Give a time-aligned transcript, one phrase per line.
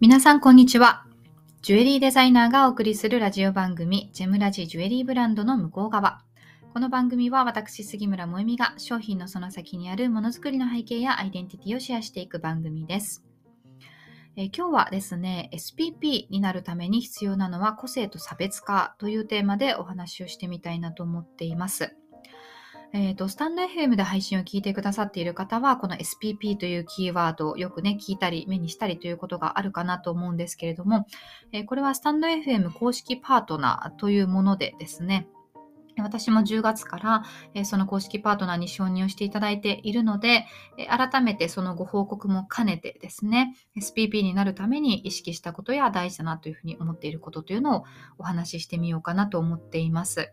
[0.00, 1.04] 皆さんこんにちは。
[1.60, 6.22] ジュエリーデザイナーがお送りするラジオ番組、ジェムラジジュエリーブランドの向こう側。
[6.72, 13.24] この番組は私、杉村萌実が商品のその先にあるものづくりの背景やアイデンティティをシェアしていく番組です。
[14.36, 21.96] え、今日はですね、SPP になるために必要なのは個性と差別化というテーマでお話をしてみたいなと思っています。
[22.94, 31.06] え、ー、と、スタンド FM で配信を聞いてくださっている方は、この SPP というキーワードをよくね、聞いたり、目にしたりということがあるかなと思うんですけれども、
[31.52, 35.28] えー、これはスタンド FM 公式パートナーというものでですね、
[36.02, 36.98] 私も10月か
[37.54, 40.46] ら、その公式パートナーに承認をしていただいているので、
[40.88, 47.84] 改めてそのご報告も兼ねてですね、SPP になるために意識したことや大事だなというふうに思っていることというのを
[48.18, 50.32] お話ししてみようかなと思っています。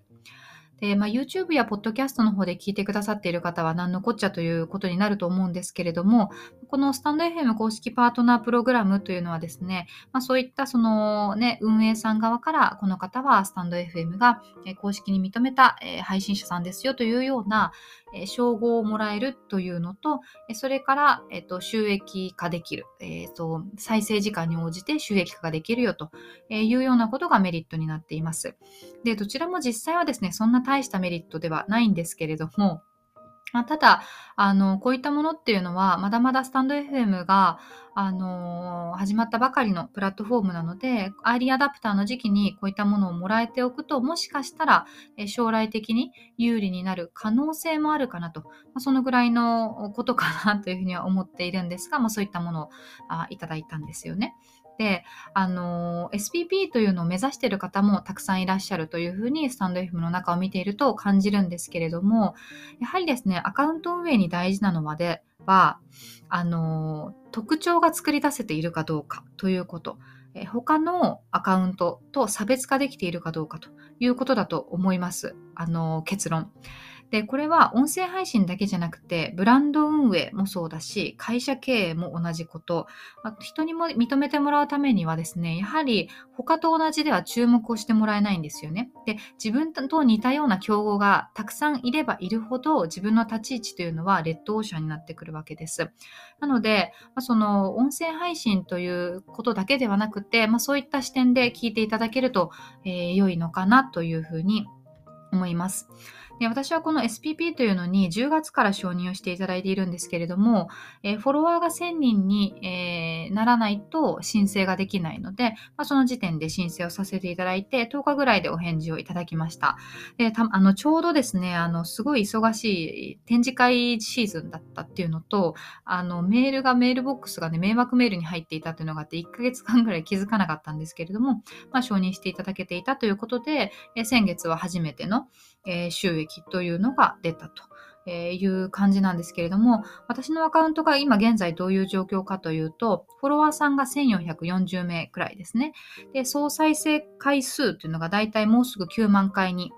[0.80, 6.32] で、まあ、YouTube や Podcast の方で聞いてくださっている方は何のこっちゃということになると思うんですけれども、
[6.68, 14.42] このスタンド FM 公式パートナープログラムというのはですね、まあ、そういったそのね、運営さん側からこの方はスタンド FM が
[14.82, 17.72] 公式に認めた配信者さんですよというような
[18.26, 20.22] 称号をもらえるというのと、
[20.54, 26.12] それから、えっと、収益化できる、えっと、再生時間に応じて収益化ができるよと
[26.50, 28.56] いうようなことがメリットになっています。
[29.04, 32.82] で、どちらも実際はですね、そんな大したメリットではないんですけれども、
[33.56, 34.04] まあ、ただ、
[34.36, 37.58] あの、こういったものっていうのは、まだまだスタンド FM が、
[37.94, 52.70] あのー、始まったばかりのプラットフォームなので、アイリーアダプターの時期にこういったものをもらえておくと、もしかしたら、え将来的に有利になる可能性もあるかなと、まあ、そのぐらいのことかなというふうには思っているんですが、まあ、そういったものを
[53.08, 54.36] あいただいたんですよね。
[54.78, 62.36] で、あの、SPP というのを目指している方もたくさんいらっしゃるというふうに、スタンド FM の中を見ていると感じるんですけれども、
[62.80, 65.80] やはりですね、アカウント運営に大事なのはでは、
[66.30, 69.98] あの、特徴が作り出せているかどうかということ。
[70.52, 73.70] 他のアカウントと差別化できているかどうかと
[74.00, 75.36] いうことだと思います。
[75.56, 76.52] あの、結論。
[77.12, 82.88] で、これは音声配信だけじゃなくて、ブランド運営もそうだし、会社経営も同じこと、
[83.40, 88.90] 人にも認めてもらうためにはですね、やはり他と同じでは注目をしてもらえないんですよね。
[89.06, 95.92] で、自分と似たような競合がたくさんいればいるほど、自分の立ち位置というのはレッドオーシャンになってくるわけです。
[96.40, 102.52] なので、まその音声配信ということだけではなくて、まあ、そういった視点で聞いていただけると、
[102.84, 104.66] えー、良いのかなというふうに
[105.32, 105.88] 思います。
[106.40, 110.70] で私はこの SPP というのに10月から承認をしていただいているんですけれども、
[111.04, 119.78] えー、フォロワーが1000人に、えー、ならないと申請ができないので、まあ、その時点で申請をさせていただいて、10日ぐらいでお返事をいただきました。
[120.18, 122.66] でたあのちょうどですね、あのすごい忙し
[123.14, 135.28] い展示会シーズンだったっていうのと、あのメールが、メールボックスがね、迷惑メールに入っていたというのがあって、1ヶ月間ぐらい気づかなかったんですけれども、まあ、承認していただけていたということで、え先月は初めての、
[135.66, 137.64] えー、収益というのが出たと。
[138.08, 145.74] いう感じなんですけれども、私のアカウントが今現在どういう状況かというと、フォロワーさんが1440名くらいですね。
[146.14, 149.72] で、総再生回数というのがだいたいもうすぐ9万回に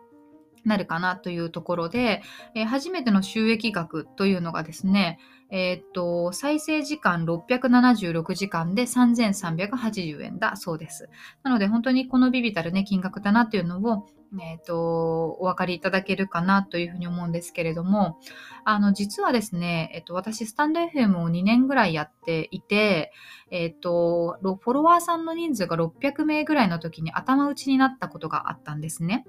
[0.66, 2.22] なるかなというところで、
[2.54, 5.20] えー、初めての収益額というのがですね、
[5.50, 11.10] えっ、と、再生時間676時間で3380円だそうです。
[11.44, 14.06] なので本当にこのビビたるね、金額だなというのを、
[14.42, 18.20] えっ、と、お分かりいただけるかなというふうに思うんですけれども、
[18.66, 23.14] あの、実はですね、えっ、と、私、スタンド FM を2年ぐらいやっていて、
[23.52, 29.26] えっ、と、フォロワーさんの人数が600名ぐらいの時に頭打ちになったことがあったんですね。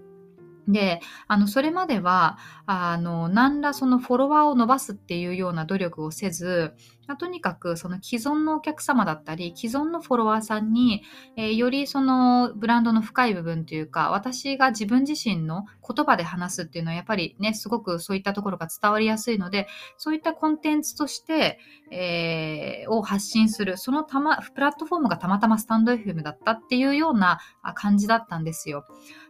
[0.68, 6.74] で、あの、それまでは、あの、何らそのフォロワーを伸ばすっていうような努力をせず、
[7.16, 11.02] とにかくその既存のお客様だったり、既存のフォロワーさんに、
[11.36, 21.58] えー、よりそのブランドの深い部分というか、私が自分自身の言葉で話すっていうのはやっぱりね、すごくそういったところが伝わりやすいので、そういったコンテンツとして、
[21.90, 27.38] えー、を発信する、そのたま、プラットフォームがたまたまスタンド FM だったっていうような
[27.74, 28.84] 感じだったんですよ。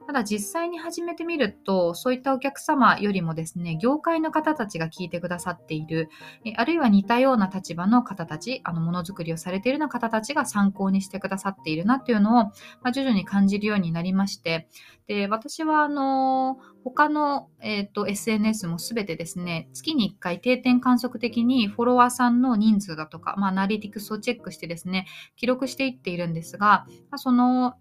[0.08, 6.08] ただ実際に始めてみると、そういったお客様よりもですね、業界の方たちが聞いてくださっている、
[6.56, 12.52] あるいは似たような立場の方たち、あの、ものづくりをされているような方たちが参考にしてくださっているなっていうのを、ま
[12.84, 14.68] あ、徐々に感じるようになりまして、
[15.06, 25.06] で、私は、あの、他の、えっ、ー、と、SNS もすべてですね、月に1回定点観測的にフォロワーさんの人数だとか、まあ、アナリティクスをチェックしてですね、
[25.36, 26.86] 記録していっているんですが、
[27.16, 27.74] その、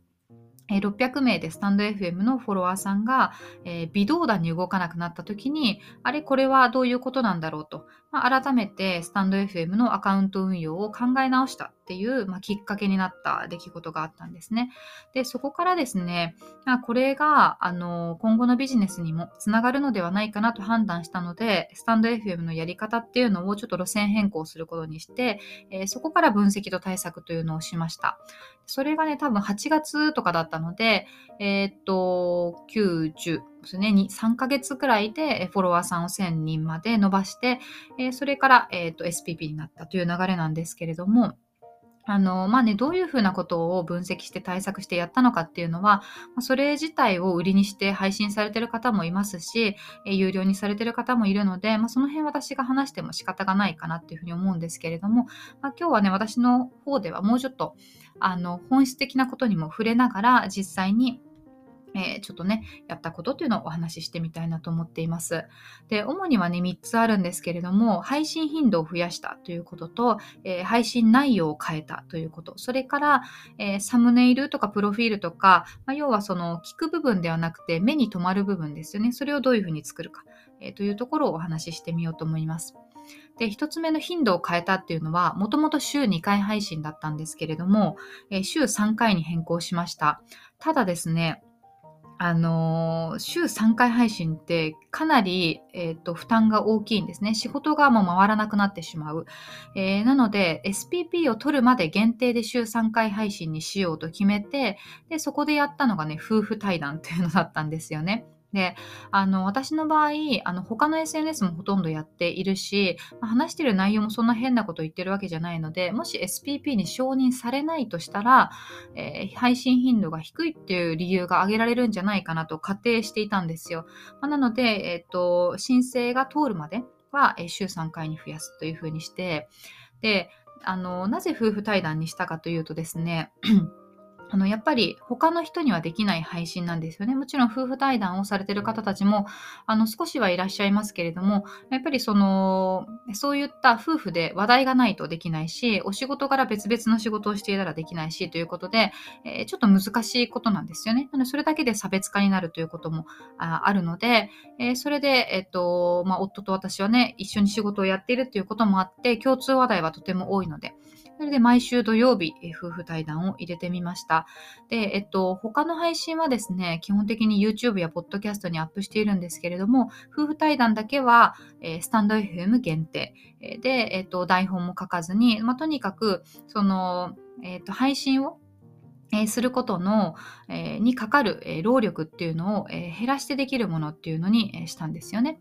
[0.69, 3.31] え600名でスタンド FM のフォロワーさんが、
[3.63, 14.71] えー、微動だに動かなくなった時に、あれ、これはどういうことなんだろうと、まあ、改めてスタンド FM のアカウント運用を考え直したっていう、まあ、きっかけになった出来事があったんですね。
[15.13, 16.35] で、そこからですね、
[16.65, 25.39] まあ、これが、あの、今後のビジネスにもつながるのではないかなと判断したので、スタンド FM のやり方っていうのをちょっと路線変更することにして、
[25.69, 28.17] えー、そこから分析と対策というのをしました。
[28.67, 31.07] それがね、多分8月とかだったので、
[31.39, 37.59] えー、っと、90ですね、3ヶ月くらいでフォロワーさんを1000人まで伸ばして、
[37.97, 41.37] えー、それから、えー、っと SPP になったという流れなんですけれども、
[42.09, 46.03] あの、まあね、どういうふうなことを分析して対策してやったのかっていうのは、
[46.39, 49.75] それ自体を売りにして配信されてる方もいますし、
[50.05, 55.25] 有料にされてる方もいるので、まあ、その辺私が話しても仕方がないかなっていうふうに思うんですけれども、
[55.61, 57.75] まあ、今日はね、私の方ではもうちょっと、
[58.19, 61.21] あの、本質的なことにも触れながら、実際に
[61.97, 65.45] え、ちょっとね、やったことっていうのをお話ししてみたいなと思っています。
[65.87, 73.21] で、主にはね、3つあるんですけれども、配信頻度を増やしたということと、えー、配信内容を変えたということ、それから、
[73.57, 79.11] えー、サムネイルとかプロフィールとか、まあ、要はその聞く部分ではなくて目に留まる部分ですよね。
[79.11, 80.23] それをどういうふうに作るか、
[80.59, 82.75] えというところをお話ししてみようと思います。
[83.37, 87.97] で、一つ目の頻度を変えたっていうのは、もともと週2回配信だったんですけれども、
[88.29, 90.21] え、週3回に変更しました。
[90.59, 91.43] ただですね、
[92.19, 97.35] あのー、週3回配信ってかなり、えーと、負担が大きいんですね。
[97.35, 99.25] 仕事がもう回らなくなってしまう。
[99.75, 104.79] えー、なので、SPP を取るまで限定で週3回配信にしようと決めて、
[105.09, 108.25] で、そこでやったのがね、夫婦対談っていうのだったんですよね。
[108.57, 108.75] で、
[109.11, 110.09] あの、私の場合、
[110.43, 118.49] あの、他の SNS もほとんどやっているし、話してる内容もそんな変なこと言ってるわけじゃないので、もし SPP に承認されないとしたら、
[118.95, 123.85] えー、配信頻度が低いっていう理由が挙げられるんじゃないかなと仮定していたんですよ。
[124.21, 126.81] まあ、なので、えっ、ー、と、申請が通るまで
[127.11, 129.47] は、え、週3回に増やすというふうにして、
[130.01, 130.31] で、
[130.63, 133.31] あの、なぜ夫婦対談にしたかというとですね、
[134.29, 137.15] あの、やっぱり他の人にはできない配信なんですよね。
[137.15, 139.25] もちろん夫婦対談をされてる方たちも、
[139.65, 148.91] あの、少しはいらっしゃいますけれども、やっぱりその、そういった夫婦で話題がないとできないし、お仕事から別々の仕事をしていたらできないし、ということで、
[149.23, 151.09] えー、ちょっと難しいことなんですよね。
[151.11, 153.05] なので、それだけで差別化になるということも
[153.37, 160.73] あるので、えー、それで、えっ、と、まあ、夫と私はね、一緒に仕事をやっているということもあって、共通話題はとても多いので、
[161.17, 164.27] それで毎週土曜日、夫婦対談を入れてみました。
[164.69, 173.15] で、えっと、他の配信はですね、基本的に YouTube や Podcast にアップしているんですけれども、夫婦対談だけは、え、スタンド FM 限定。
[173.61, 178.37] で、えっと、台本も書かずに、まあ、とにかく、その、えっと、配信を
[179.11, 180.15] えー、することの、
[180.49, 185.39] えー、にかかる、えー、労力っていうのを、え減らしてできるものっていうのに、えしたんですよね。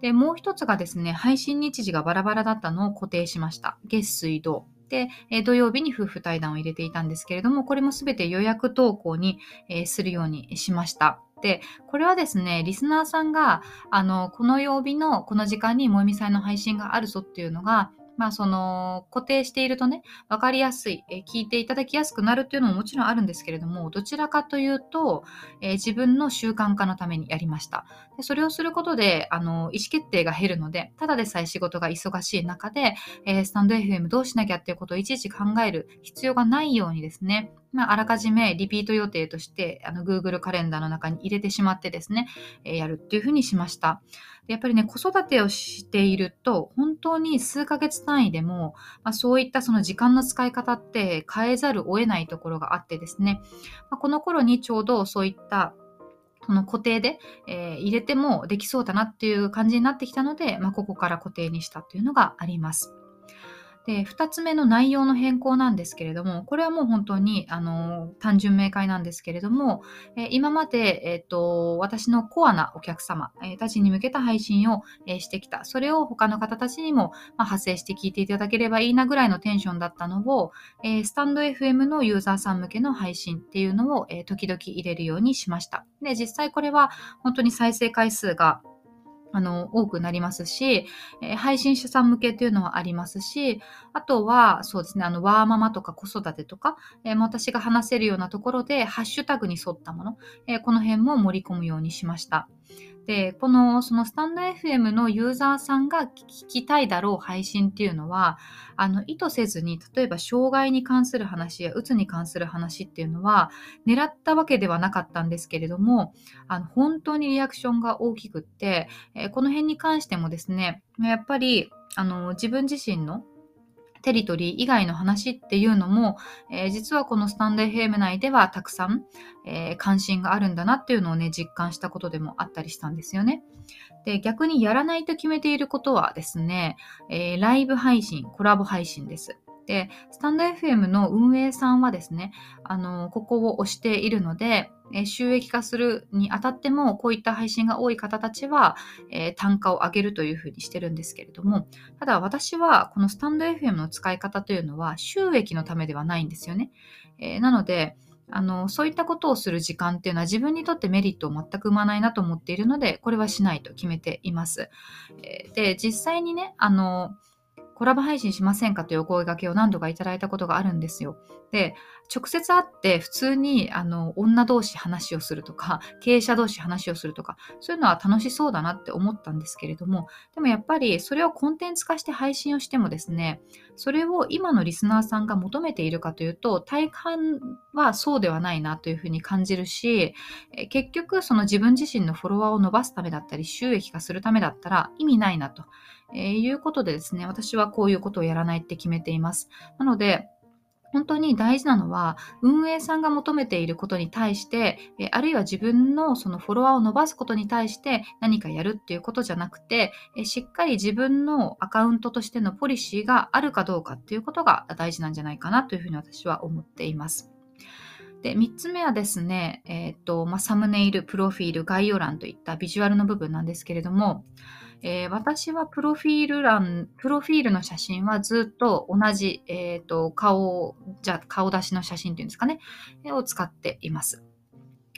[0.00, 3.78] で、もう一つがですね、配信日時がバラバラだったのを固定しました。
[3.84, 4.66] 月水土。
[4.92, 9.38] で、え土曜日に夫婦対談を入れていたんですけれども、これも全て予約投稿に、
[9.70, 11.18] えするようにしました。
[11.40, 25.24] で、これはですね、リスナーさんが、あの、この曜日のこの時間にもえみさんの配信があるぞっていうのが、まあ、その、固定しているとね、わかりやすい、え聞いていただきやすくなるっていうのももちろんあるんですけれども、どちらかというと、
[25.60, 27.86] え自分の習慣化のためにやりました。
[28.16, 32.94] でそれをすることで、あの、意思決定が減るので、ただでさえ仕事が忙しい中で、
[33.24, 42.28] えスタンド FM どうしなきゃっていうことをいちいち考える必要がないようにですね、まあ、あらかじめリピート予定として、あの、Google カレンダーの中に入れてしまってですね、
[42.64, 44.02] えー、やるっていうふうにしました。
[44.48, 53.40] やっぱりね、子育てをしていると、本当に数ヶ月単位でも、まあ、そういったその時間の使い方って変えざるを得ないところがあってですね、
[53.90, 55.74] まあ、この頃にちょうどそういった
[56.40, 62.94] この固定で、えー、入れてもできそうだなっていう感じになってきたので、まあ、ここから固定にしたというのがあります。
[63.86, 69.82] で、2つ目の内容の変更なんですけれども、これはもう本当に、あの、単純明快なんですけれども、
[70.16, 75.64] え今まで、えっ、ー、と、私のコアなお客様、えたちに向けた配信を、えしてきた。
[75.64, 80.52] それを他の方たちにも、ま派生して聞いていただければいいなぐらいのテンションだったのを、
[80.84, 85.84] えスタンド FM のユーザーさん向けの配信っていうのを、え時々入れるようにしました。
[86.02, 88.60] で、実際これは本当に再生回数が
[89.32, 90.86] あの、多くなりますし、
[91.22, 93.60] えー、配信者さん向けというのはありますし、
[93.92, 102.48] あとは、そうですね、あの、ワーママとか子育てとか、えー、私が話せるようなところで、ハッシュタグに沿ったもの、えー、この辺も盛り込むようにしました。
[103.06, 108.38] で、この、そのスタンド FM のユーザーさんが聞きたいだろう配信っていうのは、
[108.76, 113.50] あの、意図せずに、例えば障害に関する話やうつに関する話っていうのは、
[113.86, 116.14] 狙ったわけではなかったんですけれども、
[116.46, 123.24] あの、本当にリアクションが大きくって、え、この辺に関してもですね、やっぱり、あの、自分自身の
[124.02, 126.16] テリトリー以外の話っていうのも、
[126.50, 129.04] えー、実はこのスタンデーヘーム内ではたくさん、
[129.46, 133.42] えー、関心があるんだなっていうのをね、実感したことでもあったりしたんですよね。
[134.04, 136.76] で、逆にやらないと決めていることはですね、
[137.08, 139.38] えー、ライブ配信、コラボ配信です。
[139.66, 142.32] で、スタンド FM の運営さんはですね、
[142.64, 144.70] あの、ここを押しているので、
[145.06, 148.76] 収益化するにあたっても、こういった配信が多い方たちは、
[149.10, 151.66] えー、単価を上げるというふうにしてるんですけれども、
[151.98, 156.70] ただ私はこのスタンド FM の使い方というのは収益のためではないんですよね。
[157.18, 157.96] えー、なので、
[158.30, 164.70] あの、そういったことをする時間っていうのは自分にとってメリットを全く生まないなと思っているので、これはしないと決めています。
[165.22, 167.14] えー、で、実際にね、あの、
[167.82, 171.16] コラボ配信しませんかというお声掛けを何度かいただいたことがあるんですよ。
[171.50, 171.74] で、
[172.14, 183.40] 直接会って普通にあの女同士話をするとか、経営者同士話をするとか、そういうのは楽しそうだなって思ったんですけれども、でもやっぱりそれをコンテンツ化して配信をしてもですね、
[183.74, 187.40] それを今のリスナーさんが求めているかというと、大半
[187.72, 190.14] はそうではないなというふうに感じるし、
[190.70, 195.64] 結局その自分自身のフォロワーを伸ばすためだったり、収益化するためだったら意味ないなと。
[196.14, 199.48] えー、いうことでですね、私はこういうことをやらないって決めています。
[199.78, 200.28] なので、
[200.92, 204.78] 本当に大事なのは、運営さんが求めていることに対して、
[205.10, 209.92] あるいは自分のそのフォロワーを伸ばすことに対して何かやるっていうことじゃなくて、
[210.24, 217.32] しっかり自分のアカウントとしてのポリシーがあるかどうかっていうことが大事なんじゃないかなというふうに私は思っています。
[218.22, 224.24] で、3つ目はですね、えっ、と、まあ、サムネイル、プロフィール、概要欄といったビジュアルの部分なんですけれども、
[224.82, 232.58] えー、私はプロフィール欄、プロフィールの写真はずっと同じ、えっ、ー、と、顔、じゃ顔出しの写真っていうんですかね、
[233.06, 234.24] を使っています。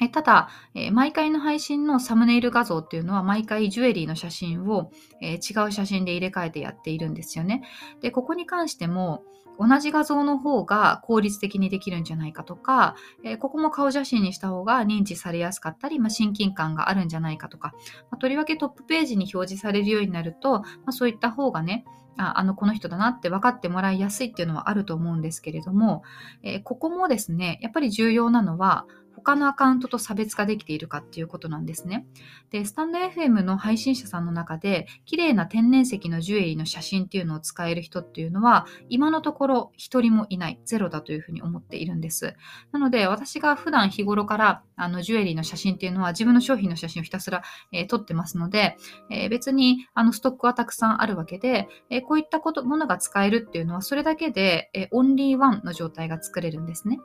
[0.03, 7.63] えただ、え、毎回の配信のサムネイル画像っていうのは毎回ジュエリーの写真を、えー、違う写真で入れ替えてやっているんですよね。
[8.01, 9.23] で、ここに関しても
[9.59, 17.73] 同じ画像の方が効率的にできるんじゃないかとか、えー、ここも顔写真にした方が認知されやすかったり、まあ、親近感があるんじゃないかとか、
[18.11, 21.85] まあ、とりわけトップページに表示されるようになると、まあ、そういった方がね、
[22.17, 26.03] ああの、この人だなって分かってもらいやすいっていうのはあると思うんですけれども、
[26.43, 28.87] えー、ここもですね、やっぱり重要なのは、
[29.17, 32.07] 他のアカウントと差別化できているかっていうことなんですね。
[32.51, 42.35] で、スタンド FM の配信者さんの中で、綺麗な天然石のジュエリーの写真っていうのを使える人っていうのは、今のところ一人もいない、ゼロだというふうに思っているんです。
[42.73, 47.43] なので、私が普段日頃からあのジュエリーの写真っていうのは自分の商品の写真をひたすら、
[47.73, 48.77] えー、撮ってますので、
[49.11, 56.99] えー、別にあのストックはたくさんあるわけで、えー、こういったことものが使えるっていうのは、それだけで、えオンリーワンの状態が作れるんですね。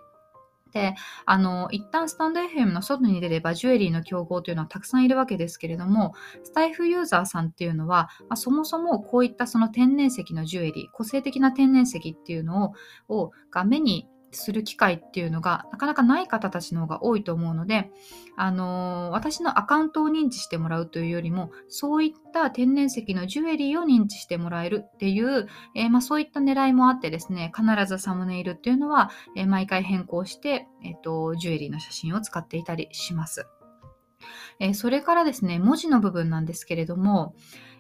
[0.71, 0.95] で、
[1.25, 12.73] あの、一旦スタンド FM の外に出れば、ジュエリーの競合というのはたくさんいるわけですけれども、スタイフユーザーさんっていうのは、まあ、そもそもこういったその天然石のジュエリー、個性的な天然石っていうの
[13.07, 17.91] を、をが目にする機会っていうのがなかなかない方たちの方が多いと思うので、
[18.37, 33.47] あのー、私のアカウントを認知してもらうというよりも、そういった天然石のジュエリーを認知してもらえるっていう、えー、まあ、そういった狙いもあってですね、必ずサムネイルっていうのは、えー、毎回変更して、えっと、ジュエリーの写真を使っていたりします。
[34.59, 37.33] えそれからですね、文字の部分なんですけれども、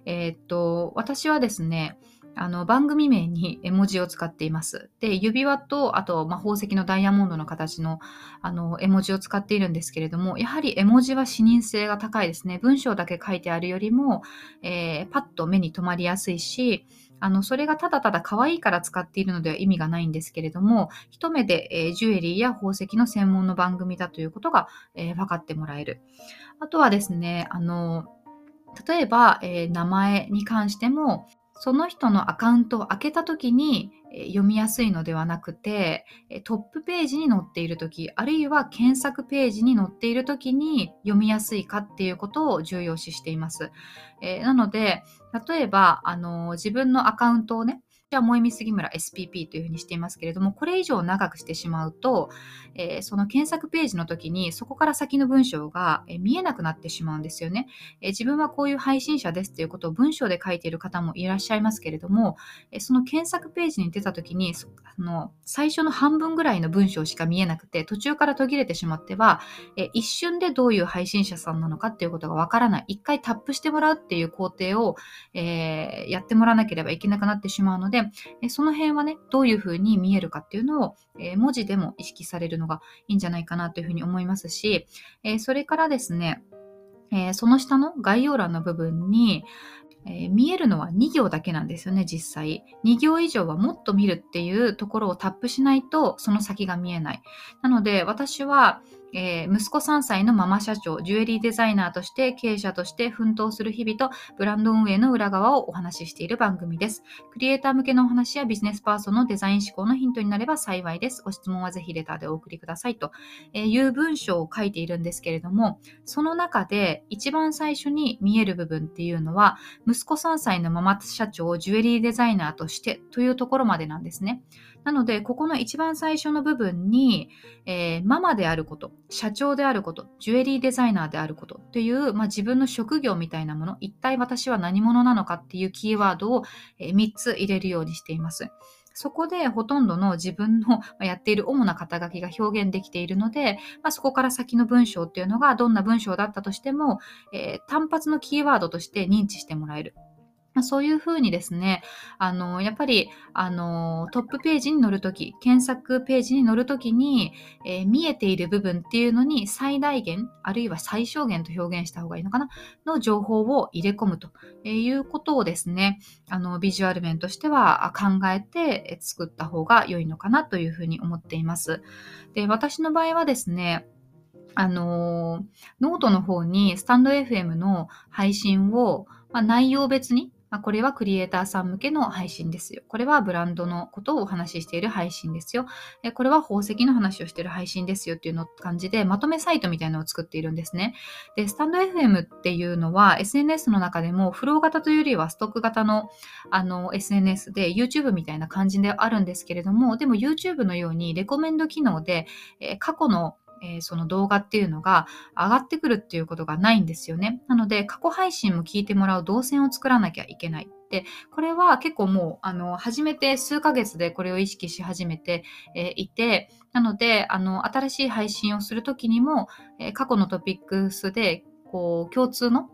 [0.05, 1.97] えっと、私はですね、
[2.35, 4.89] あの番組名に絵文字を使っています。
[4.99, 7.99] で、指輪と、あと、まあ、宝石のダイヤモンドの形の
[8.41, 12.59] あの絵文字を使っているんですけれども、やはり絵文字は視認性が高いですね。
[12.59, 14.21] 文章だけ書いてあるよりも、
[14.61, 16.85] えー、パッと目に留まりやすいし、
[17.19, 26.01] あの、それがただただ可愛いから使っているのでは意味がないんですけれども、一目で、えー、ジュエリーや宝石の専門の番組だということが、えー、分かってもらえる。
[26.59, 28.05] あとはですね、あの、
[28.87, 31.27] 例えば、えー、名前に関しても、
[31.59, 33.91] その人のアカウントを開けた時に
[34.27, 36.05] 読みやすいのではなくて、
[36.45, 43.71] トップページに載っている時、あるいは検索ページに載っている時に読みやすいかっていうことを重要視しています。
[44.21, 45.03] え、なので、
[45.47, 47.81] 例えば、あの自分のアカウントをね、
[48.15, 52.29] は萌実杉村 SPP というふうにしていますけれども、これ以上長くしてしまうと、
[52.73, 57.67] えー、その検索ページの時にそこから先の文章が、見えなくなってしまうんですよね、
[58.01, 62.37] え自分はこういう配信者ですということを文章で書いている方もいらっしゃいますけれども、
[62.71, 64.55] えその検索ページに出た時に
[64.97, 69.41] あの最初の半分ぐらいの文章しか見えなくて、途中から途切れてしまっては、
[69.75, 72.85] え一瞬でどういう配信者さんなのかっていうことがわからない。
[72.87, 74.95] 一回タップしてもらうっていう工程を、
[75.33, 77.98] え、やってもらわなければいけなくなってしまうので、
[78.41, 84.87] えその辺はね、どういうふうに見えるかっていうのを、え文字でも意識されるのがいいんじゃないかなというふうに思いますし、
[85.23, 86.43] えそれからですね、
[87.11, 89.43] えその下の概要欄の部分に、
[90.05, 92.63] え、見えるのは2行だけなんですよね、実際。
[92.85, 97.21] 2行以上はもっと見るっていうところをタップしないと、その先が見えない。
[97.61, 98.81] なので、私は、
[99.13, 107.03] えー、息子3歳のママ社長、ジュエリーデザイナーとして経営者として奮闘する日々とブランド運営の裏側をお話ししている番組です。
[107.31, 111.23] クリエイター向けのお話やビジネスパーソンのデザイン思考のヒントになれば幸いです。
[111.23, 113.11] ご質問はぜひレターでお送りくださいと
[113.53, 124.41] いう文章を書いているんですけれども、その中で一番最初に見える部分っていうのは、息子3歳のママ社長、ジュエリーデザイナーとしてというところまでなんですね。
[124.83, 127.29] なので、ここの一番最初の部分に、
[127.65, 136.43] えー、ママであること、社長であること、ジュエリーデザイナーであることっていう、まあ、自分の職業みたいなもの、一体私は何者なのかっていうキーワードを、
[136.79, 138.49] えー、3つ入れるようにしています。
[138.93, 146.99] そこでほとんどの自分のやっている主な肩書きが表現できているので、まあ、そこから先の文章っていうのがどんな文章だったとしても、
[147.31, 149.95] えー、単発のキーワードとして認知してもらえる。
[150.59, 151.81] まあ、そういうふうにですね、
[152.17, 157.31] あの、やっぱり、あの、トップページに載るとき、検索ページに載るときに、
[157.65, 162.49] えー、見えている部分っていうのに最大限、あるいは最小限と表現した方がいいのかな、
[162.85, 164.31] の情報を入れ込むと
[164.65, 165.99] いうことをですね、
[166.29, 171.81] あの、ビジュアル面としては考えて作った方が良いのかなというふうに思っています。
[172.33, 173.87] で、私の場合はですね、
[174.55, 175.45] あの、
[175.79, 182.81] ノートの方にスタンド FM の配信を、まあ、内容別にまあ、これはクリエイターさん向けの配信ですよ。
[182.87, 185.65] これはブランドのことをお話ししている配信ですよ。
[186.13, 190.95] これは宝石の話をしている配信ですよっていうの感じでまとめサイトみたいなのを作っているんですね。
[191.35, 196.09] で、スタンド FM っていうのは SNS の中でもフロー型というよりはストック型の
[196.51, 202.27] あの SNS で YouTube みたいな感じであるんですけれども、でも YouTube のようにレコメンド機能で、
[202.59, 207.41] え、過去のえー、その動画っていうのが上がってくるっていうことがないんですよね。
[207.47, 210.69] なので、過去配信も聞いてもらう動線を作らなきゃいけない。
[210.89, 215.43] で、これは結構もう、あの、初めて数ヶ月でこれを意識し始めて、
[215.75, 219.47] えー、いて、なので、あの、新しい配信をするときにも、
[219.79, 222.69] えー、過去のトピックスで、こう、共通の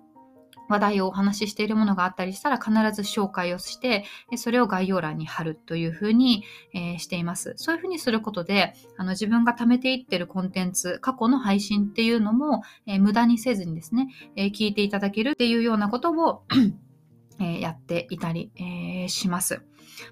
[0.67, 7.54] 話題をお話ししているものがあったりしたら必ず紹介をして、それを概要欄に貼るというふうに、えー、しています。
[7.58, 16.43] そういうふうにすることで、あの自分が貯めていってるコンテンツ、過去の配信っていうのも、えー、無駄にせずにですね、えー、聞いていただけるっていうようなことを
[17.39, 19.62] えやっていたり、えします。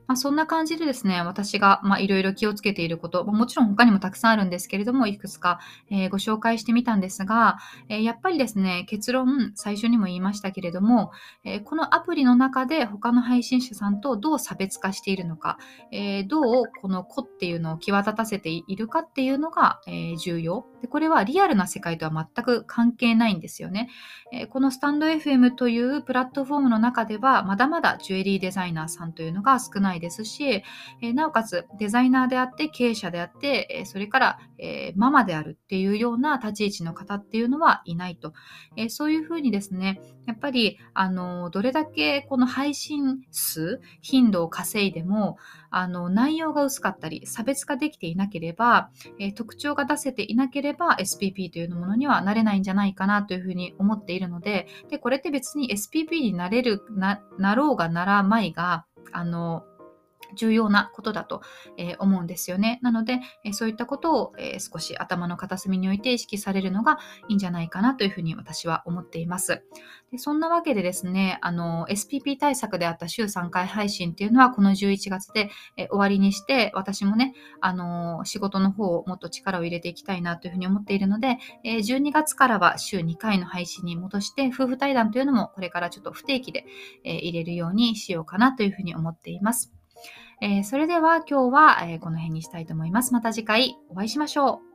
[0.07, 5.59] まあ、そんな感じでですね、私がいろいろ気をつけていること、もちろん他にもたくさんあるんですけれども、いくつか、
[5.89, 7.57] えー、ご紹介してみたんですが、
[7.89, 11.11] えー、やっぱりですね、結論、最初にも言いましたけれども、
[11.43, 15.57] えー、このアプリの中で他の配信者さんとどう差別化しているのか、
[15.91, 20.87] えどうこの子っていうのを際立たせているかっていうのが、え重要で。
[20.87, 23.89] これはリアルな世界とは全く関係ないんですよね。
[24.31, 30.63] えこのスタンド FM というプラットフォームの中では、まだまだジュエリーデザイナーさんというのが少ないですし、
[31.01, 38.33] えなおかつデザイナーであって経営者であって、えそれから、えママであるっていうような立ち位置の方っていうのはいないと。
[38.75, 45.37] えそういうふうにですね、やっぱり、あの、どれだけこの配信数、頻度を稼いでも、
[45.69, 59.63] あの、内容が薄かったり、差別化できていなければ、え特徴が出せていなければ SPP というものにはなれないんじゃないかなというふうに思っているので、で、これって別に SPP になれる、な、なろうがならまいが、あの、
[60.35, 61.41] 重要なことだと、
[61.77, 62.79] え思うんですよね。
[62.81, 69.63] なので、えそういったことを、え少し頭の片隅に置いて意識されるのがいいんじゃないかなというふうに私は思っています。
[70.11, 86.65] でそんなわけでですね、あの、SPP 対策であった週3回配信っていうのはこの11月で、え終わりにして、私もね、あの、仕事の方をもっと力を入れていきたいなというふうに思っているので、え12月からは週2回の配信に戻して、夫婦対談というのもこれからちょっと不定期で、
[87.03, 89.73] え入れるようにしようかなというふうに思っています。
[90.43, 93.13] えー、それでは今日は、えこの辺にしたいと思います。
[93.13, 94.72] また次回お会いしましょう。